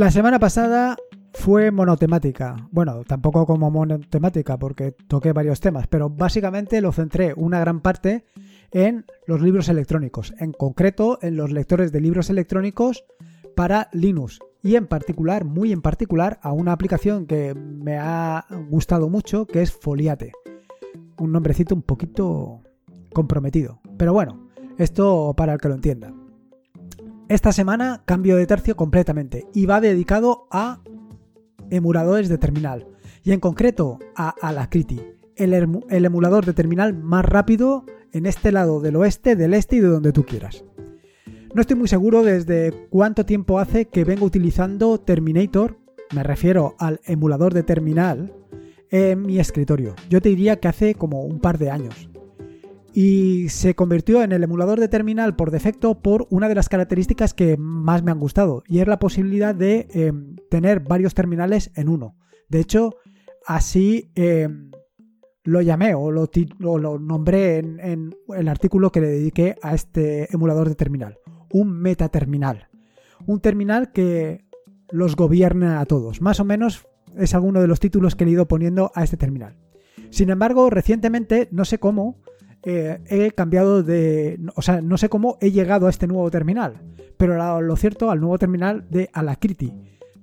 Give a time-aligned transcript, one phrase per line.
[0.00, 0.96] La semana pasada
[1.34, 2.56] fue monotemática.
[2.70, 8.24] Bueno, tampoco como monotemática porque toqué varios temas, pero básicamente lo centré una gran parte
[8.70, 13.04] en los libros electrónicos, en concreto en los lectores de libros electrónicos
[13.54, 19.10] para Linux y en particular, muy en particular, a una aplicación que me ha gustado
[19.10, 20.32] mucho que es Foliate.
[21.18, 22.62] Un nombrecito un poquito
[23.12, 24.48] comprometido, pero bueno,
[24.78, 26.14] esto para el que lo entienda.
[27.30, 30.80] Esta semana cambio de tercio completamente y va dedicado a
[31.70, 32.88] emuladores de terminal
[33.22, 35.00] y en concreto a Alacrity,
[35.36, 35.54] el,
[35.90, 39.86] el emulador de terminal más rápido en este lado del oeste, del este y de
[39.86, 40.64] donde tú quieras.
[41.54, 45.78] No estoy muy seguro desde cuánto tiempo hace que vengo utilizando Terminator,
[46.12, 48.34] me refiero al emulador de terminal,
[48.90, 49.94] en mi escritorio.
[50.08, 52.09] Yo te diría que hace como un par de años.
[52.92, 57.34] Y se convirtió en el emulador de terminal por defecto por una de las características
[57.34, 61.88] que más me han gustado, y es la posibilidad de em, tener varios terminales en
[61.88, 62.16] uno.
[62.48, 62.96] De hecho,
[63.46, 64.70] así em,
[65.44, 70.74] lo llamé o lo, nombré en, el artículo que le dediqué a este emulador de
[70.74, 71.18] terminal.
[71.52, 72.68] Un metaterminal.
[73.26, 74.44] Un terminal que
[74.90, 76.20] los gobierna a todos.
[76.20, 79.56] Más o menos es alguno de los títulos que he ido poniendo a este terminal.
[80.10, 82.20] Sin embargo, recientemente, no sé cómo,
[82.62, 84.38] eh, he cambiado de...
[84.54, 86.82] O sea, no sé cómo he llegado a este nuevo terminal.
[87.16, 89.72] Pero lo, cierto, al nuevo terminal de Alacrity.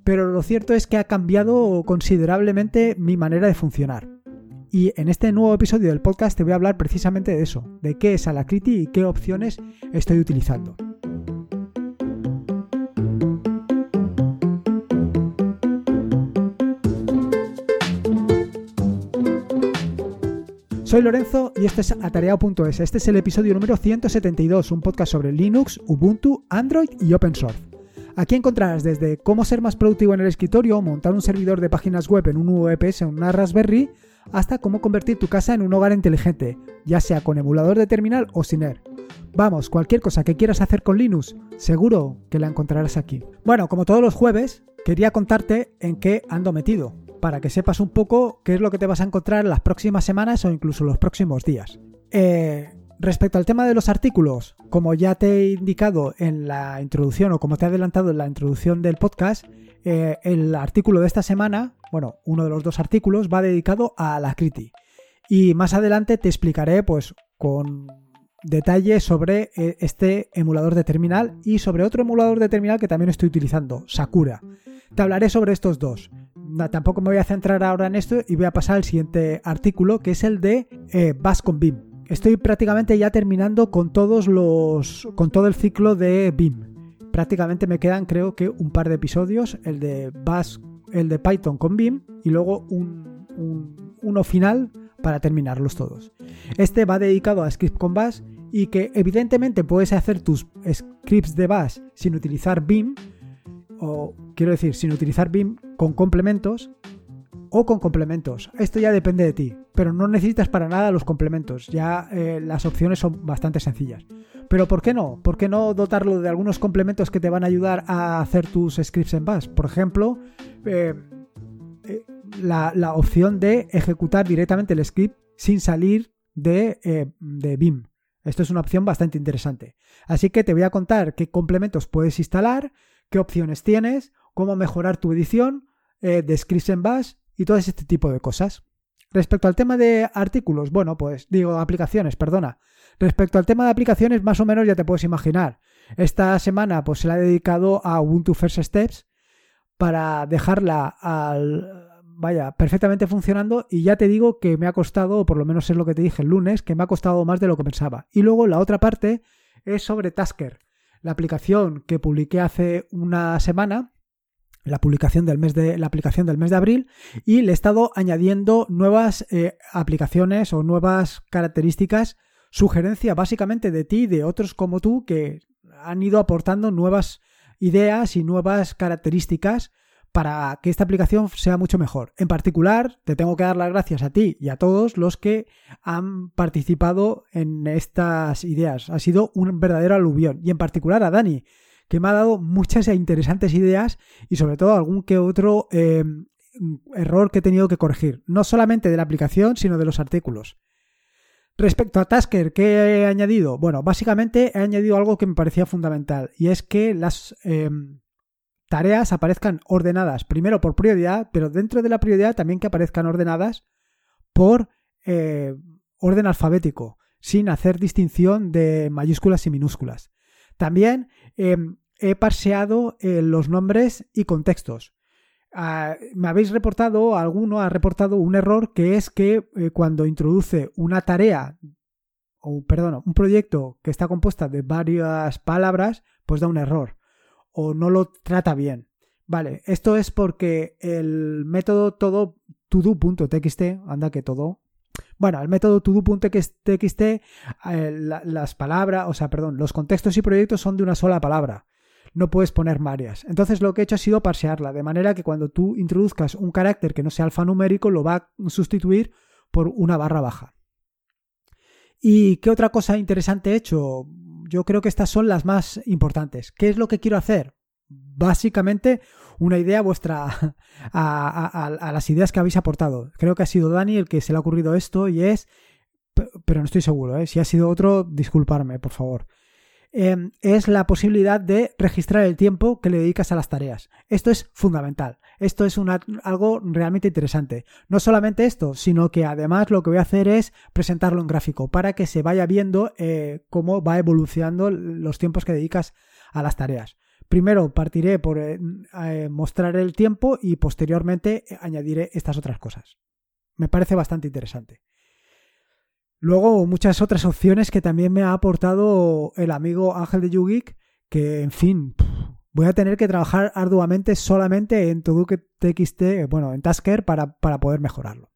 [0.04, 4.08] Pero lo cierto es que ha cambiado considerablemente mi manera de funcionar.
[4.72, 7.98] Y en este nuevo episodio del podcast te voy a hablar precisamente de eso, de
[7.98, 9.58] qué es Alacrity y qué opciones
[9.94, 10.76] estoy utilizando.
[20.88, 22.80] Soy Lorenzo y esto es atareado.es.
[22.80, 27.60] Este es el episodio número 172, un podcast sobre Linux, Ubuntu, Android y Open Source.
[28.16, 32.08] Aquí encontrarás desde cómo ser más productivo en el escritorio, montar un servidor de páginas
[32.08, 33.90] web en un VPS o una Raspberry,
[34.32, 38.28] hasta cómo convertir tu casa en un hogar inteligente, ya sea con emulador de terminal
[38.32, 38.80] o sin él.
[39.36, 43.26] Vamos, cualquier cosa que quieras hacer con Linux, seguro que la encontrarás aquí.
[43.44, 47.90] Bueno, como todos los jueves, quería contarte en qué ando metido, para que sepas un
[47.90, 50.84] poco qué es lo que te vas a encontrar en las próximas semanas o incluso
[50.84, 51.80] los próximos días.
[52.12, 52.70] Eh,
[53.00, 57.40] respecto al tema de los artículos, como ya te he indicado en la introducción o
[57.40, 59.46] como te he adelantado en la introducción del podcast,
[59.84, 64.20] eh, el artículo de esta semana, bueno, uno de los dos artículos va dedicado a
[64.20, 64.72] la Criti.
[65.30, 67.88] Y más adelante te explicaré, pues, con
[68.44, 73.10] detalle sobre eh, este emulador de terminal y sobre otro emulador de terminal que también
[73.10, 74.42] estoy utilizando, Sakura.
[74.96, 76.10] Te hablaré sobre estos dos.
[76.72, 80.00] Tampoco me voy a centrar ahora en esto y voy a pasar al siguiente artículo,
[80.00, 81.14] que es el de eh,
[81.44, 81.76] con BIM.
[82.08, 85.08] Estoy prácticamente ya terminando con todos los.
[85.16, 86.78] con todo el ciclo de BIM
[87.18, 90.58] prácticamente me quedan creo que un par de episodios, el de Bash,
[90.92, 93.26] el de Python con Vim y luego un,
[94.04, 94.70] uno final
[95.02, 96.12] para terminarlos todos.
[96.60, 98.22] Este va dedicado a script con Bash
[98.52, 102.94] y que evidentemente puedes hacer tus scripts de Bash sin utilizar Vim
[103.80, 106.72] o quiero decir sin utilizar Vim con complementos
[107.50, 108.52] o con complementos.
[108.58, 111.68] Esto ya depende de ti, pero no necesitas para nada los complementos.
[111.68, 114.06] Ya eh, las opciones son bastante sencillas.
[114.50, 115.22] Pero ¿por qué no?
[115.22, 118.80] ¿Por qué no dotarlo de algunos complementos que te van a ayudar a hacer tus
[118.82, 119.48] scripts en Bash?
[119.48, 120.20] Por ejemplo,
[120.66, 120.94] eh,
[121.84, 122.04] eh,
[122.42, 126.80] la, opción de ejecutar directamente el script sin salir de,
[127.20, 127.84] de BIM.
[128.24, 129.76] Esto es una opción bastante interesante.
[130.06, 132.74] Así que te voy a contar qué complementos puedes instalar,
[133.10, 135.68] qué opciones tienes, cómo mejorar tu edición
[136.02, 138.64] de en Bash y todo este tipo de cosas.
[139.12, 142.60] Respecto al tema de artículos, bueno, pues digo aplicaciones, perdona.
[143.00, 145.60] Respecto al tema de aplicaciones, más o menos ya te puedes imaginar.
[145.96, 149.08] Esta semana pues se la he dedicado a Ubuntu First Steps
[149.78, 151.88] para dejarla al
[152.20, 155.70] vaya, perfectamente funcionando y ya te digo que me ha costado, o por lo menos
[155.70, 157.64] es lo que te dije el lunes, que me ha costado más de lo que
[157.64, 158.08] pensaba.
[158.12, 159.22] Y luego la otra parte
[159.66, 160.60] es sobre Tasker,
[161.08, 163.94] la aplicación que publiqué hace una semana,
[164.66, 166.90] la publicación del mes de la aplicación del mes de abril
[167.24, 172.18] y le he estado añadiendo nuevas eh, aplicaciones o nuevas características
[172.52, 175.40] sugerencia básicamente de ti y de otros como tú que
[175.82, 177.22] han ido aportando nuevas
[177.58, 179.72] ideas y nuevas características
[180.18, 182.12] para que esta aplicación sea mucho mejor.
[182.18, 185.46] En particular, te tengo que dar las gracias a ti y a todos los que
[185.84, 188.90] han participado en estas ideas.
[188.90, 190.40] Ha sido un verdadero aluvión.
[190.44, 191.44] Y en particular a Dani,
[191.88, 196.04] que me ha dado muchas e interesantes ideas y sobre todo algún que otro eh,
[196.96, 198.24] error que he tenido que corregir.
[198.26, 200.58] No solamente de la aplicación, sino de los artículos.
[201.60, 203.60] Respecto a Tasker, ¿qué he añadido?
[203.60, 208.00] Bueno, básicamente he añadido algo que me parecía fundamental y es que las, em,
[208.70, 213.66] tareas aparezcan ordenadas primero por prioridad, pero dentro de la prioridad también que aparezcan ordenadas
[214.34, 214.70] por
[215.06, 215.56] eh,
[216.00, 220.12] orden alfabético, sin hacer distinción de mayúsculas y minúsculas.
[220.58, 224.94] También em, he parseado eh, los nombres y contextos.
[225.54, 230.72] Ah, me habéis reportado, alguno ha reportado un error que es que eh, cuando introduce
[230.76, 231.58] una tarea,
[232.40, 236.98] o perdón, un proyecto que está compuesta de varias palabras, pues da un error
[237.60, 238.88] o no lo trata bien.
[239.26, 242.38] Vale, esto es porque el método todo
[242.70, 244.62] todo.txt, anda que todo.
[245.18, 247.22] Bueno, el método todo.txt, eh,
[248.26, 251.66] las palabras, o sea, perdón, los contextos y proyectos son de una sola palabra.
[252.14, 253.26] No puedes poner varias.
[253.26, 256.52] Entonces lo que he hecho ha sido parsearla, de manera que cuando tú introduzcas un
[256.52, 259.14] carácter que no sea alfanumérico, lo va a sustituir
[259.50, 260.54] por una barra baja.
[262.00, 264.06] ¿Y qué otra cosa interesante he hecho?
[264.50, 266.52] Yo creo que estas son las más importantes.
[266.52, 267.54] ¿Qué es lo que quiero hacer?
[267.90, 269.02] Básicamente
[269.40, 270.56] una idea vuestra
[270.94, 273.12] a, las ideas que habéis aportado.
[273.18, 275.48] Creo que ha sido Dani el que se le ha ocurrido esto y es,
[276.46, 277.28] pero no estoy seguro, ¿eh?
[277.28, 279.28] si ha sido otro, disculparme, por favor.
[280.00, 283.90] Em, es la posibilidad de registrar el tiempo que le dedicas a las tareas.
[284.10, 285.18] Esto es fundamental.
[285.40, 285.76] Esto es
[286.22, 287.66] algo realmente interesante.
[287.90, 291.70] No solamente esto, sino que además lo que voy a hacer es presentarlo en gráfico
[291.70, 295.96] para que se vaya viendo eh, cómo va evolucionando los tiempos que dedicas
[296.32, 296.96] a las tareas.
[297.28, 298.60] Primero partiré por eh,
[299.04, 303.00] eh, mostrar el tiempo y posteriormente añadiré estas otras cosas.
[303.56, 304.84] Me parece bastante interesante.
[306.20, 310.76] Luego muchas otras opciones que también me ha aportado el amigo Ángel de YouGeek,
[311.10, 311.96] que en fin,
[312.52, 317.80] voy a tener que trabajar arduamente solamente en TXT, bueno, en Tasker para, para poder
[317.80, 318.32] mejorarlo.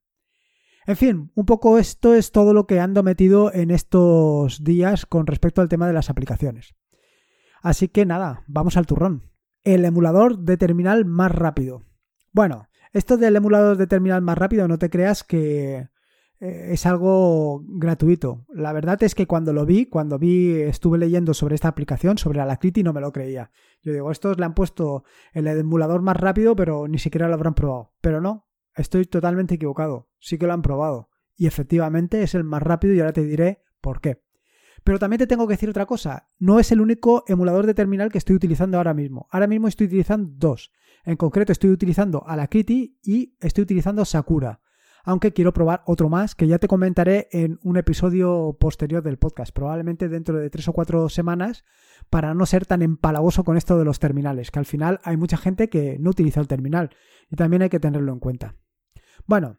[0.85, 5.27] En fin, un poco esto es todo lo que ando metido en estos días con
[5.27, 6.75] respecto al tema de las aplicaciones.
[7.61, 9.31] Así que nada, vamos al turrón.
[9.63, 11.83] El emulador de terminal más rápido.
[12.31, 15.89] Bueno, esto del emulador de terminal más rápido no te creas que
[16.41, 18.47] es algo gratuito.
[18.49, 22.41] La verdad es que cuando lo vi, cuando vi, estuve leyendo sobre esta aplicación, sobre
[22.41, 23.51] Alacrity, no me lo creía.
[23.83, 25.03] Yo digo, estos le han puesto
[25.33, 27.93] el emulador más rápido, pero ni siquiera lo habrán probado.
[28.01, 30.09] Pero no, estoy totalmente equivocado.
[30.19, 31.09] Sí que lo han probado.
[31.35, 34.23] Y efectivamente es el más rápido y ahora te diré por qué.
[34.83, 36.27] Pero también te tengo que decir otra cosa.
[36.39, 39.27] No es el único emulador de terminal que estoy utilizando ahora mismo.
[39.29, 40.71] Ahora mismo estoy utilizando dos.
[41.05, 44.59] En concreto estoy utilizando Alacrity y estoy utilizando Sakura
[45.03, 49.53] aunque quiero probar otro más que ya te comentaré en un episodio posterior del podcast,
[49.53, 51.63] probablemente dentro de tres o cuatro semanas,
[52.09, 55.37] para no ser tan empalagoso con esto de los terminales, que al final hay mucha
[55.37, 56.89] gente que no utiliza el terminal
[57.29, 58.55] y también hay que tenerlo en cuenta.
[59.25, 59.57] Bueno,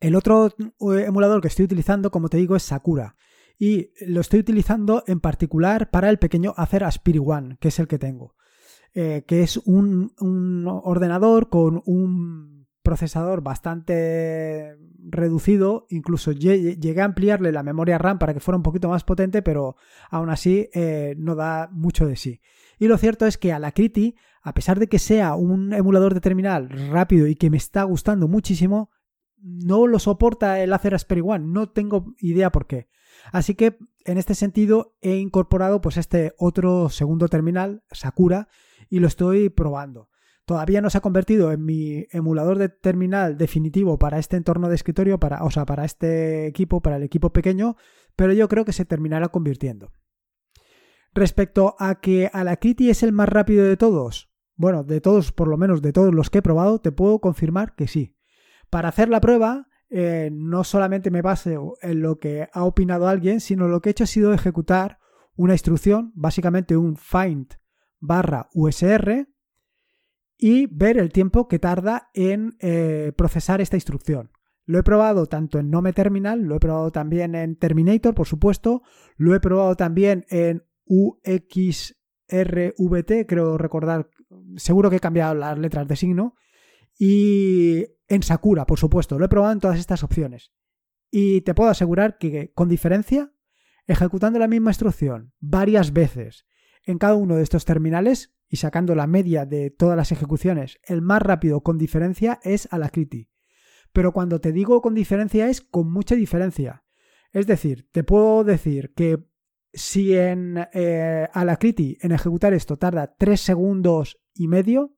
[0.00, 3.16] el otro eh, emulador que estoy utilizando, como te digo, es Sakura.
[3.58, 7.86] Y lo estoy utilizando en particular para el pequeño Acer Aspiri One, que es el
[7.86, 8.34] que tengo.
[8.94, 12.53] Eh, que es un, un ordenador con un
[12.84, 18.88] procesador bastante reducido, incluso llegué a ampliarle la memoria RAM para que fuera un poquito
[18.88, 19.76] más potente, pero
[20.10, 22.40] aún así eh, no da mucho de sí.
[22.78, 26.68] Y lo cierto es que Alacrity, a pesar de que sea un emulador de terminal
[26.90, 28.90] rápido y que me está gustando muchísimo,
[29.38, 32.88] no lo soporta el Acer Asperi One, no tengo idea por qué.
[33.32, 38.48] Así que en este sentido he incorporado pues este otro segundo terminal, Sakura,
[38.90, 40.10] y lo estoy probando.
[40.46, 44.74] Todavía no se ha convertido en mi emulador de terminal definitivo para este entorno de
[44.74, 47.76] escritorio, para, o sea, para este equipo, para el equipo pequeño,
[48.14, 49.92] pero yo creo que se terminará convirtiendo.
[51.14, 55.56] Respecto a que Alacrity es el más rápido de todos, bueno, de todos, por lo
[55.56, 58.16] menos de todos los que he probado, te puedo confirmar que sí.
[58.68, 63.40] Para hacer la prueba, eh, no solamente me base en lo que ha opinado alguien,
[63.40, 64.98] sino lo que he hecho ha sido ejecutar
[65.36, 67.54] una instrucción, básicamente un find
[67.98, 69.28] barra USR,
[70.36, 74.30] y ver el tiempo que tarda en eh, procesar esta instrucción.
[74.66, 78.82] Lo he probado tanto en Nome Terminal, lo he probado también en Terminator, por supuesto,
[79.16, 81.96] lo he probado también en UXRVT,
[83.26, 84.08] creo recordar,
[84.56, 86.34] seguro que he cambiado las letras de signo,
[86.98, 90.52] y en Sakura, por supuesto, lo he probado en todas estas opciones.
[91.10, 93.32] Y te puedo asegurar que con diferencia,
[93.86, 96.46] ejecutando la misma instrucción varias veces
[96.84, 101.02] en cada uno de estos terminales, y sacando la media de todas las ejecuciones, el
[101.02, 103.28] más rápido con diferencia es Alacrity.
[103.92, 106.84] Pero cuando te digo con diferencia es con mucha diferencia.
[107.32, 109.24] Es decir, te puedo decir que
[109.72, 114.96] si en eh, Alacrity en ejecutar esto tarda 3 segundos y medio,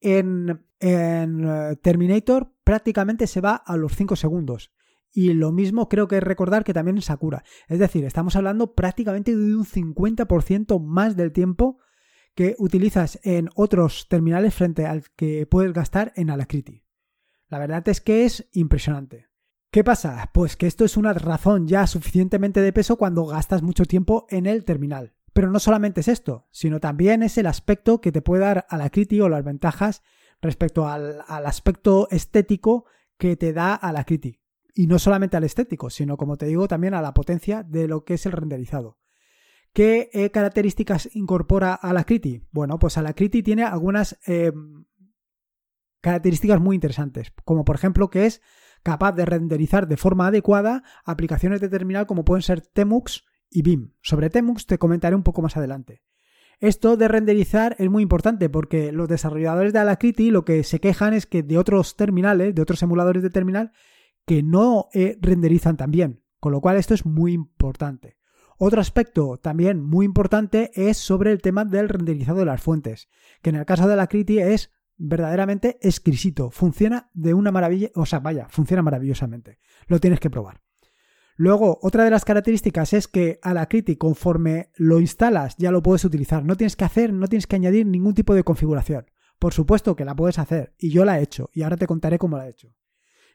[0.00, 4.72] en, en eh, Terminator prácticamente se va a los 5 segundos.
[5.12, 7.42] Y lo mismo creo que recordar que también en Sakura.
[7.68, 11.78] Es decir, estamos hablando prácticamente de un 50% más del tiempo
[12.36, 16.84] que utilizas en otros terminales frente al que puedes gastar en Alacrity.
[17.48, 19.28] La verdad es que es impresionante.
[19.72, 20.30] ¿Qué pasa?
[20.34, 24.46] Pues que esto es una razón ya suficientemente de peso cuando gastas mucho tiempo en
[24.46, 25.14] el terminal.
[25.32, 29.20] Pero no solamente es esto, sino también es el aspecto que te puede dar Alacrity
[29.20, 30.02] o las ventajas
[30.42, 32.84] respecto al, aspecto estético
[33.18, 34.40] que te da Alacrity.
[34.74, 38.04] Y no solamente al estético, sino como te digo también a la potencia de lo
[38.04, 38.98] que es el renderizado.
[39.76, 42.40] ¿Qué eh, características incorpora Alacrity?
[42.50, 44.50] Bueno, pues Alacrity tiene algunas eh,
[46.00, 48.40] características muy interesantes, como por ejemplo que es
[48.82, 53.92] capaz de renderizar de forma adecuada aplicaciones de terminal como pueden ser Temux y BIM.
[54.00, 56.02] Sobre Temux te comentaré un poco más adelante.
[56.58, 61.12] Esto de renderizar es muy importante porque los desarrolladores de Alacrity lo que se quejan
[61.12, 63.72] es que de otros terminales, de otros emuladores de terminal,
[64.24, 66.22] que no eh, renderizan tan bien.
[66.40, 68.15] Con lo cual esto es muy importante.
[68.58, 73.08] Otro aspecto también muy importante es sobre el tema del renderizado de las fuentes,
[73.42, 76.50] que en el caso de Alacrity es verdaderamente exquisito.
[76.50, 79.58] Funciona de una maravilla, o sea, vaya, funciona maravillosamente.
[79.86, 80.62] Lo tienes que probar.
[81.36, 85.82] Luego, otra de las características es que a la Criti, conforme lo instalas, ya lo
[85.82, 86.42] puedes utilizar.
[86.42, 89.04] No tienes que hacer, no tienes que añadir ningún tipo de configuración.
[89.38, 92.18] Por supuesto que la puedes hacer, y yo la he hecho, y ahora te contaré
[92.18, 92.74] cómo la he hecho.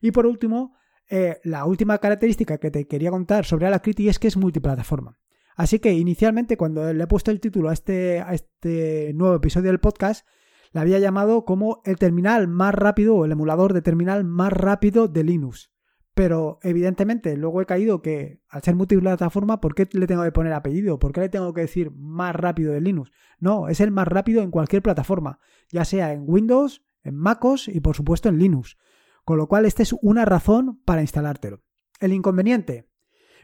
[0.01, 0.73] Y por último,
[1.11, 5.17] eh, la última característica que te quería contar sobre Alacrity es que es multiplataforma.
[5.57, 9.69] Así que inicialmente, cuando le he puesto el título a este, a este nuevo episodio
[9.69, 10.25] del podcast,
[10.71, 15.09] la había llamado como el terminal más rápido o el emulador de terminal más rápido
[15.09, 15.73] de Linux.
[16.13, 20.53] Pero evidentemente luego he caído que al ser multiplataforma, ¿por qué le tengo que poner
[20.53, 20.97] apellido?
[20.97, 23.11] ¿Por qué le tengo que decir más rápido de Linux?
[23.37, 25.39] No, es el más rápido en cualquier plataforma,
[25.69, 28.77] ya sea en Windows, en MacOS y por supuesto en Linux.
[29.23, 31.61] Con lo cual, esta es una razón para instalártelo.
[31.99, 32.87] El inconveniente.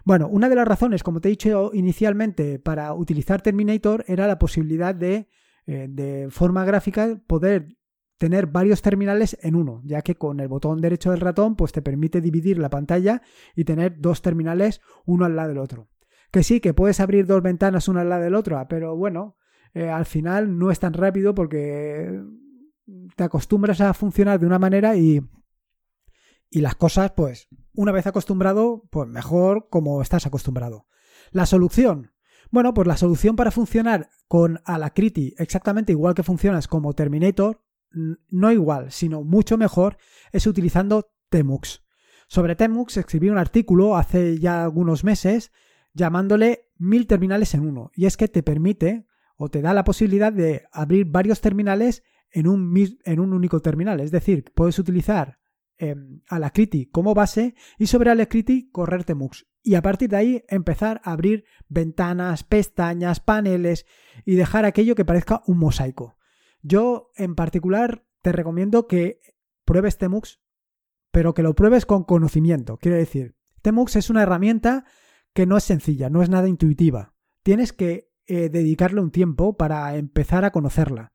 [0.03, 4.39] Bueno, una de las razones, como te he dicho inicialmente, para utilizar Terminator era la
[4.39, 5.27] posibilidad de
[5.69, 7.75] eh, de forma gráfica poder
[8.17, 11.81] tener varios terminales en uno, ya que con el botón derecho del ratón pues te
[11.81, 13.21] permite dividir la pantalla
[13.53, 15.89] y tener dos terminales uno al lado del otro.
[16.31, 19.35] Que sí, que puedes abrir dos ventanas una al lado del otro, pero bueno,
[19.73, 22.17] eh, al final no es tan rápido porque
[23.17, 25.21] te acostumbras a funcionar de una manera y,
[26.49, 30.87] y las cosas pues una vez acostumbrado pues mejor como estás acostumbrado.
[31.31, 32.11] La solución,
[32.51, 38.51] bueno, pues la solución para funcionar con Alacrity exactamente igual que funcionas como Terminator, no
[38.51, 39.97] igual, sino mucho mejor,
[40.31, 41.83] es utilizando Temux.
[42.27, 45.51] Sobre Temux escribí un artículo hace ya algunos meses
[45.93, 47.91] llamándole mil terminales en uno.
[47.95, 52.47] Y es que te permite o te da la posibilidad de abrir varios terminales en
[52.47, 52.73] un,
[53.03, 53.99] en un único terminal.
[53.99, 55.39] Es decir, puedes utilizar
[55.79, 55.95] eh,
[56.27, 61.11] Alacrity como base y sobre Alacrity correr Temux y a partir de ahí empezar a
[61.11, 63.85] abrir ventanas, pestañas, paneles
[64.23, 66.17] y dejar aquello que parezca un mosaico.
[66.61, 69.19] Yo en particular te recomiendo que
[69.65, 70.39] pruebes Temux,
[71.11, 72.77] pero que lo pruebes con conocimiento.
[72.77, 74.85] Quiero decir, Temux es una herramienta
[75.33, 77.13] que no es sencilla, no es nada intuitiva.
[77.43, 81.11] Tienes que eh, dedicarle un tiempo para empezar a conocerla.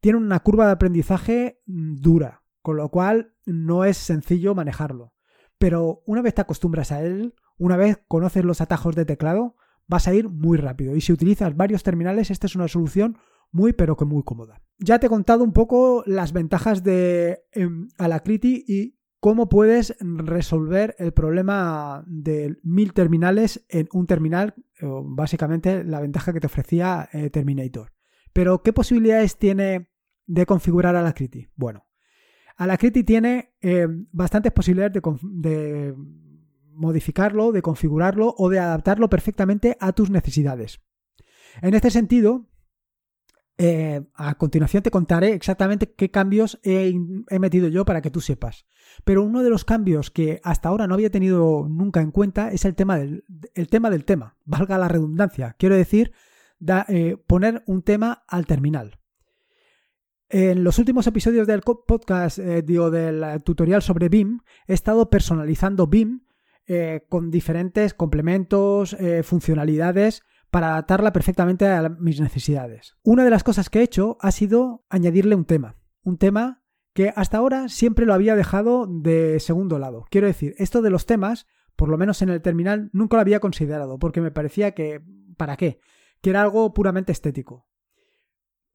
[0.00, 5.12] Tiene una curva de aprendizaje mm, dura, con lo cual no es sencillo manejarlo.
[5.58, 9.54] Pero una vez te acostumbras a él, una vez conoces los atajos de teclado,
[9.86, 10.96] vas a ir muy rápido.
[10.96, 13.18] Y si utilizas varios terminales, esta es una solución
[13.52, 14.62] muy pero que muy cómoda.
[14.78, 20.96] Ya te he contado un poco las ventajas de em, Alacrity y cómo puedes resolver
[20.98, 27.28] el problema de mil terminales en un terminal, básicamente la ventaja que te ofrecía eh,
[27.28, 27.92] Terminator.
[28.32, 29.90] Pero, ¿qué posibilidades tiene
[30.26, 31.48] de configurar Alacrity?
[31.56, 31.84] Bueno,
[32.56, 35.94] Alacrity tiene em, bastantes posibilidades de
[36.74, 40.80] modificarlo, de configurarlo o de adaptarlo perfectamente a tus necesidades.
[41.62, 42.48] En este sentido,
[43.56, 46.92] eh, a continuación te contaré exactamente qué cambios he,
[47.38, 48.66] metido yo para que tú sepas.
[49.04, 52.64] Pero uno de los cambios que hasta ahora no había tenido nunca en cuenta es
[52.64, 53.24] el tema del,
[53.70, 55.54] tema, del tema, valga la redundancia.
[55.58, 56.12] Quiero decir,
[56.88, 58.98] eh, poner un tema al terminal.
[60.36, 65.86] En los últimos episodios del podcast, eh, digo, del tutorial sobre BIM, he estado personalizando
[65.86, 66.22] BIM
[66.66, 72.96] eh, con diferentes complementos, eh, funcionalidades para adaptarla perfectamente a mis necesidades.
[73.04, 75.76] Una de las cosas que he hecho ha sido añadirle un tema.
[76.02, 76.64] Un tema
[76.94, 80.04] que hasta ahora siempre lo había dejado de segundo lado.
[80.10, 83.38] Quiero decir, esto de los temas, por lo menos en el terminal, nunca lo había
[83.38, 85.00] considerado, porque me parecía que,
[85.36, 85.78] ¿para qué?
[86.20, 87.68] Que era algo puramente estético.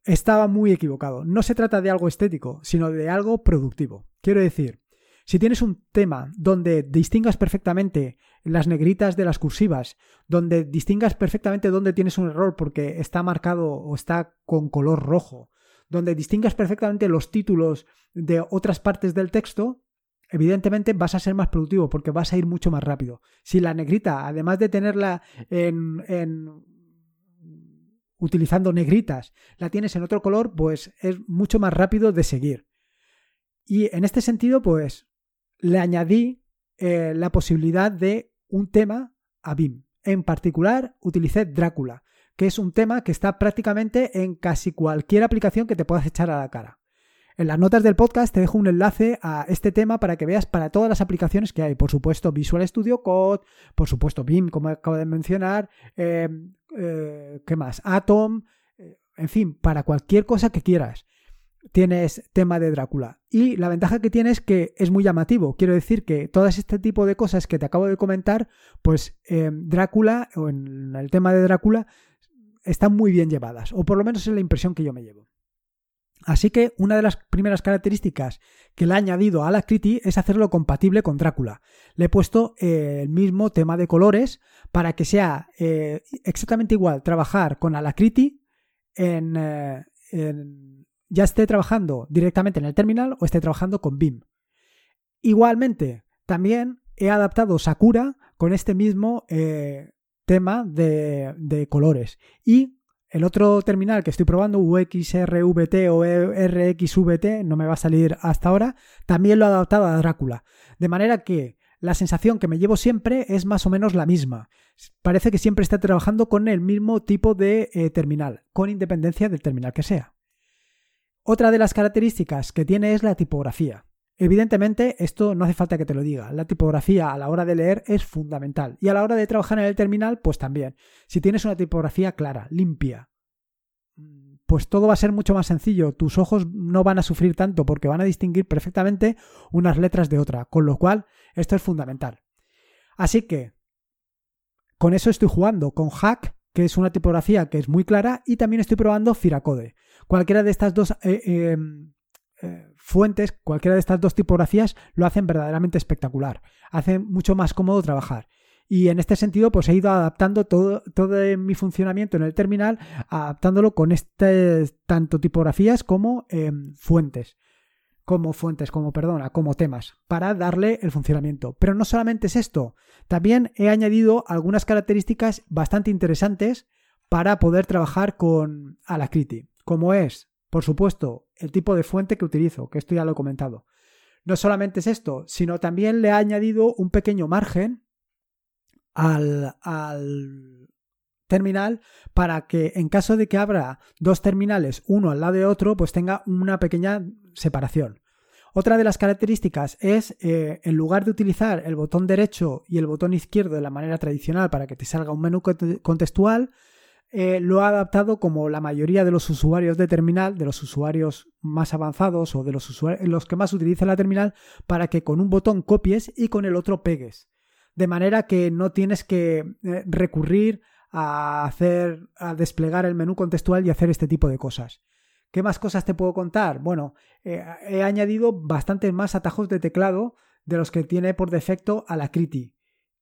[0.03, 1.25] Estaba muy equivocado.
[1.25, 4.07] No se trata de algo estético, sino de algo productivo.
[4.21, 4.81] Quiero decir,
[5.25, 9.95] si tienes un tema donde distingas perfectamente las negritas de las cursivas,
[10.27, 15.51] donde distingas perfectamente dónde tienes un error porque está marcado o está con color rojo,
[15.87, 19.83] donde distingas perfectamente los títulos de otras partes del texto,
[20.31, 23.21] evidentemente vas a ser más productivo porque vas a ir mucho más rápido.
[23.43, 26.47] Si la negrita, además de tenerla en, en
[28.19, 32.67] utilizando negritas, la tienes en otro color, pues es mucho más rápido de seguir.
[33.65, 35.07] Y en este sentido, pues
[35.57, 36.43] le añadí
[36.77, 39.83] eh, la posibilidad de un tema a BIM.
[40.03, 42.03] En particular, utilicé Drácula,
[42.35, 46.29] que es un tema que está prácticamente en casi cualquier aplicación que te puedas echar
[46.29, 46.79] a la cara.
[47.37, 50.45] En las notas del podcast te dejo un enlace a este tema para que veas
[50.45, 51.75] para todas las aplicaciones que hay.
[51.75, 53.45] Por supuesto, Visual Studio Code,
[53.75, 56.27] por supuesto, BIM, como acabo de mencionar, eh,
[56.77, 57.81] eh, ¿qué más?
[57.83, 58.43] Atom,
[59.17, 61.05] en fin, para cualquier cosa que quieras
[61.71, 63.19] tienes tema de Drácula.
[63.29, 65.55] Y la ventaja que tiene es que es muy llamativo.
[65.55, 68.47] Quiero decir que todas este tipo de cosas que te acabo de comentar,
[68.81, 71.87] pues en Drácula o en el tema de Drácula
[72.63, 75.28] están muy bien llevadas, o por lo menos es la impresión que yo me llevo.
[76.25, 78.39] Así que una de las primeras características
[78.75, 81.61] que le he añadido a la Criti es hacerlo compatible con Drácula.
[81.95, 87.03] Le he puesto eh, el mismo tema de colores para que sea eh, exactamente igual
[87.03, 88.41] trabajar con Alacrity
[88.95, 94.21] en, eh, en ya esté trabajando directamente en el terminal o esté trabajando con BIM.
[95.21, 99.25] Igualmente, también he adaptado Sakura con este mismo
[100.29, 102.19] tema de, colores.
[102.45, 102.78] Y
[103.09, 108.49] el otro terminal que estoy probando, UXRVT o RXVT, no me va a salir hasta
[108.49, 108.75] ahora,
[109.05, 110.43] también lo he adaptado a Drácula.
[110.77, 114.49] De manera que la sensación que me llevo siempre es más o menos la misma.
[115.01, 119.41] Parece que siempre está trabajando con el mismo tipo de eh, terminal, con independencia del
[119.41, 120.13] terminal que sea.
[121.23, 123.85] Otra de las características que tiene es la tipografía.
[124.21, 126.33] Evidentemente, esto no hace falta que te lo diga.
[126.33, 128.77] La tipografía a la hora de leer es fundamental.
[128.81, 130.75] Y a la hora de trabajar en el terminal, pues también.
[131.07, 133.09] Si tienes una tipografía clara, limpia,
[134.45, 135.93] pues todo va a ser mucho más sencillo.
[135.93, 139.15] Tus ojos no van a sufrir tanto porque van a distinguir perfectamente
[139.53, 140.43] unas letras de otra.
[140.43, 142.19] Con lo cual, esto es fundamental.
[142.97, 143.53] Así que,
[144.77, 148.35] con eso estoy jugando, con Hack, que es una tipografía que es muy clara, y
[148.35, 149.75] también estoy probando Firacode.
[150.07, 151.93] Cualquiera de estas dos eh, em,
[152.41, 156.41] eh, fuentes, cualquiera de estas dos tipografías lo hacen verdaderamente espectacular.
[156.71, 158.27] Hace mucho más cómodo trabajar.
[158.67, 162.77] Y en este sentido, pues he ido adaptando todo, todo mi funcionamiento en el terminal,
[163.07, 167.37] adaptándolo con este, tanto tipografías como em, fuentes.
[168.05, 171.57] Como fuentes, como perdona, como temas, para darle el funcionamiento.
[171.59, 172.75] Pero no solamente es esto,
[173.07, 176.67] también he añadido algunas características bastante interesantes
[177.07, 182.69] para poder trabajar con Alacrity como es, por supuesto, el tipo de fuente que utilizo,
[182.69, 183.65] que esto ya lo he comentado.
[184.25, 187.83] No solamente es esto, sino también le he añadido un pequeño margen
[188.93, 189.55] al,
[191.27, 191.81] terminal
[192.13, 195.91] para que en caso de que abra dos terminales uno al lado de otro, pues
[195.91, 198.01] tenga una pequeña separación.
[198.53, 202.87] Otra de las características es, eh, en lugar de utilizar el botón derecho y el
[202.87, 205.43] botón izquierdo de la manera tradicional para que te salga un menú
[205.83, 206.49] contextual,
[207.11, 211.27] eh, lo ha adaptado como la mayoría de los usuarios de terminal, de los usuarios
[211.41, 214.35] más avanzados o de los, usuarios, los que más utilizan la terminal,
[214.67, 217.29] para que con un botón copies y con el otro pegues.
[217.73, 223.65] De manera que no tienes que eh, recurrir a hacer, a desplegar el menú contextual
[223.65, 224.81] y hacer este tipo de cosas.
[225.31, 226.59] ¿Qué más cosas te puedo contar?
[226.59, 226.93] Bueno,
[227.23, 231.95] eh, he añadido bastantes más atajos de teclado de los que tiene por defecto a
[231.95, 232.55] la Criti.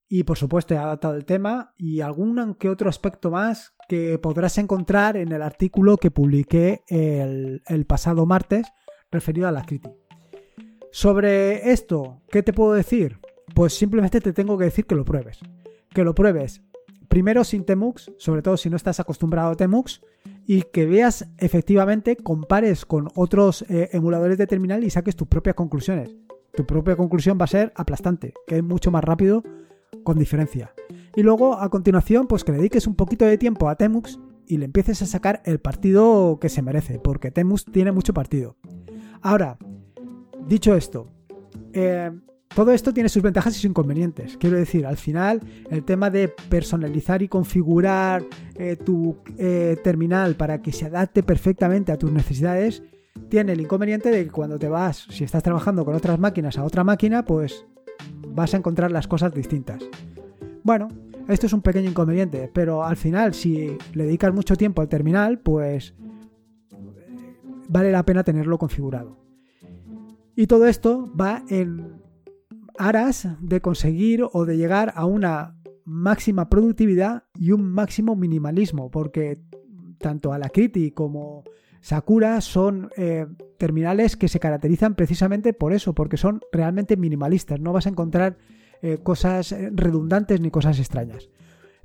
[0.10, 4.58] Y por supuesto he adaptado el tema y algún que otro aspecto más que podrás
[4.58, 8.67] encontrar en el artículo que publiqué el, pasado martes
[9.12, 9.95] referido a la crítica.
[10.91, 13.19] Sobre esto, ¿qué te puedo decir?
[13.54, 15.39] Pues simplemente te tengo que decir que lo pruebes.
[15.93, 16.62] Que lo pruebes
[17.08, 20.02] primero sin Temux, sobre todo si no estás acostumbrado a Temux,
[20.45, 25.56] y que veas efectivamente, compares con otros eh, emuladores de terminal y saques tus propias
[25.56, 26.15] conclusiones.
[26.54, 29.43] Tu propia conclusión va a ser aplastante, que es mucho más rápido
[30.04, 30.73] con diferencia.
[31.15, 34.58] Y luego, a continuación, pues que le dediques un poquito de tiempo a Temux y
[34.58, 38.56] le empieces a sacar el partido que se merece, porque Temux tiene mucho partido.
[39.21, 39.58] Ahora,
[40.47, 41.12] dicho esto,
[41.73, 42.12] eh,
[42.56, 44.38] todo esto tiene sus ventajas y sus inconvenientes.
[44.38, 48.23] Quiero decir, al final, el tema de personalizar y configurar
[48.56, 52.82] eh, tu eh, terminal para que se adapte perfectamente a tus necesidades,
[53.30, 56.63] tiene el inconveniente de que cuando te vas, si estás trabajando con otras máquinas a
[56.63, 57.65] otra máquina, pues
[58.34, 59.84] vas a encontrar las cosas distintas.
[60.63, 60.90] Bueno,
[61.28, 65.40] esto es un pequeño inconveniente, pero al final si le dedicas mucho tiempo al terminal,
[65.40, 65.94] pues
[67.68, 69.18] vale la pena tenerlo configurado.
[70.36, 72.02] Y todo esto va en
[72.78, 79.42] aras de conseguir o de llegar a una máxima productividad y un máximo minimalismo, porque
[79.98, 81.44] tanto Alacrity como
[81.88, 87.62] Sakura son eh, terminales que se caracterizan precisamente por eso, porque son realmente minimalistas.
[87.62, 88.36] No vas a encontrar
[88.82, 91.30] eh, cosas eh, redundantes ni cosas extrañas.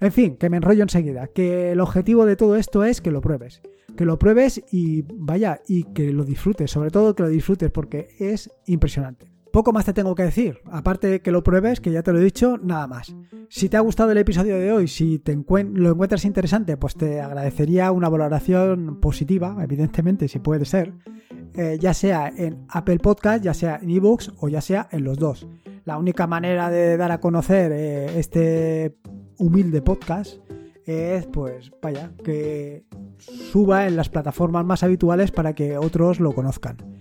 [0.01, 3.21] En fin, que me enrollo enseguida, que el objetivo de todo esto es que lo
[3.21, 3.63] pruebes.
[3.97, 8.09] Que lo pruebes y vaya, y que lo disfrutes, sobre todo que lo disfrutes porque
[8.19, 9.32] es impresionante.
[9.53, 12.19] Poco más te tengo que decir, aparte de que lo pruebes, que ya te lo
[12.19, 13.15] he dicho, nada más.
[13.51, 17.21] Si te ha gustado el episodio de hoy, si te lo encuentras interesante, pues te
[17.21, 20.95] agradecería una valoración positiva, evidentemente, si puede ser,
[21.55, 25.19] eh, ya sea en Apple Podcast, ya sea en eBooks o ya sea en los
[25.19, 25.47] dos.
[25.85, 28.97] La única manera de dar a conocer eh, este
[29.37, 30.39] humilde podcast
[30.87, 32.87] es, pues, vaya, que
[33.19, 36.92] suba en las plataformas más habituales para que otros lo conozcan.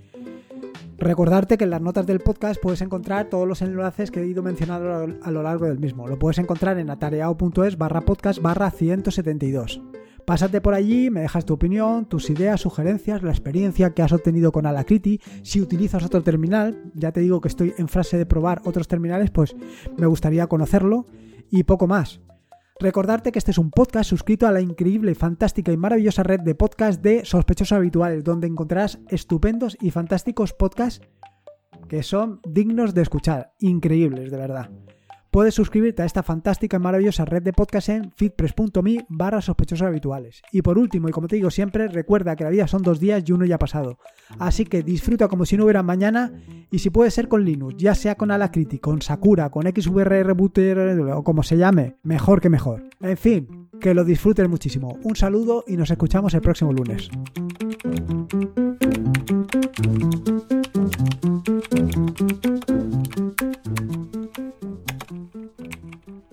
[1.01, 4.43] Recordarte que en las notas del podcast puedes encontrar todos los enlaces que he ido
[4.43, 6.07] mencionando a lo largo del mismo.
[6.07, 9.81] Lo puedes encontrar en atareado.es barra podcast barra 172.
[10.27, 14.51] Pásate por allí, me dejas tu opinión, tus ideas, sugerencias, la experiencia que has obtenido
[14.51, 15.19] con Alacrity.
[15.41, 19.31] Si utilizas otro terminal, ya te digo que estoy en frase de probar otros terminales,
[19.31, 19.55] pues
[19.97, 21.07] me gustaría conocerlo
[21.49, 22.21] y poco más.
[22.79, 26.55] Recordarte que este es un podcast suscrito a la increíble, fantástica y maravillosa red de
[26.55, 31.05] podcasts de sospechosos habituales, donde encontrarás estupendos y fantásticos podcasts
[31.89, 34.69] que son dignos de escuchar, increíbles de verdad.
[35.31, 40.41] Puedes suscribirte a esta fantástica y maravillosa red de podcast en fitpress.me barra sospechosos habituales.
[40.51, 43.23] Y por último, y como te digo siempre, recuerda que la vida son dos días
[43.25, 43.97] y uno ya ha pasado.
[44.39, 46.33] Así que disfruta como si no hubiera mañana
[46.69, 50.99] y si puede ser con Linux, ya sea con Alacrity, con Sakura, con XVR Rebooter
[51.13, 52.83] o como se llame, mejor que mejor.
[52.99, 54.99] En fin, que lo disfrutes muchísimo.
[55.01, 57.09] Un saludo y nos escuchamos el próximo lunes.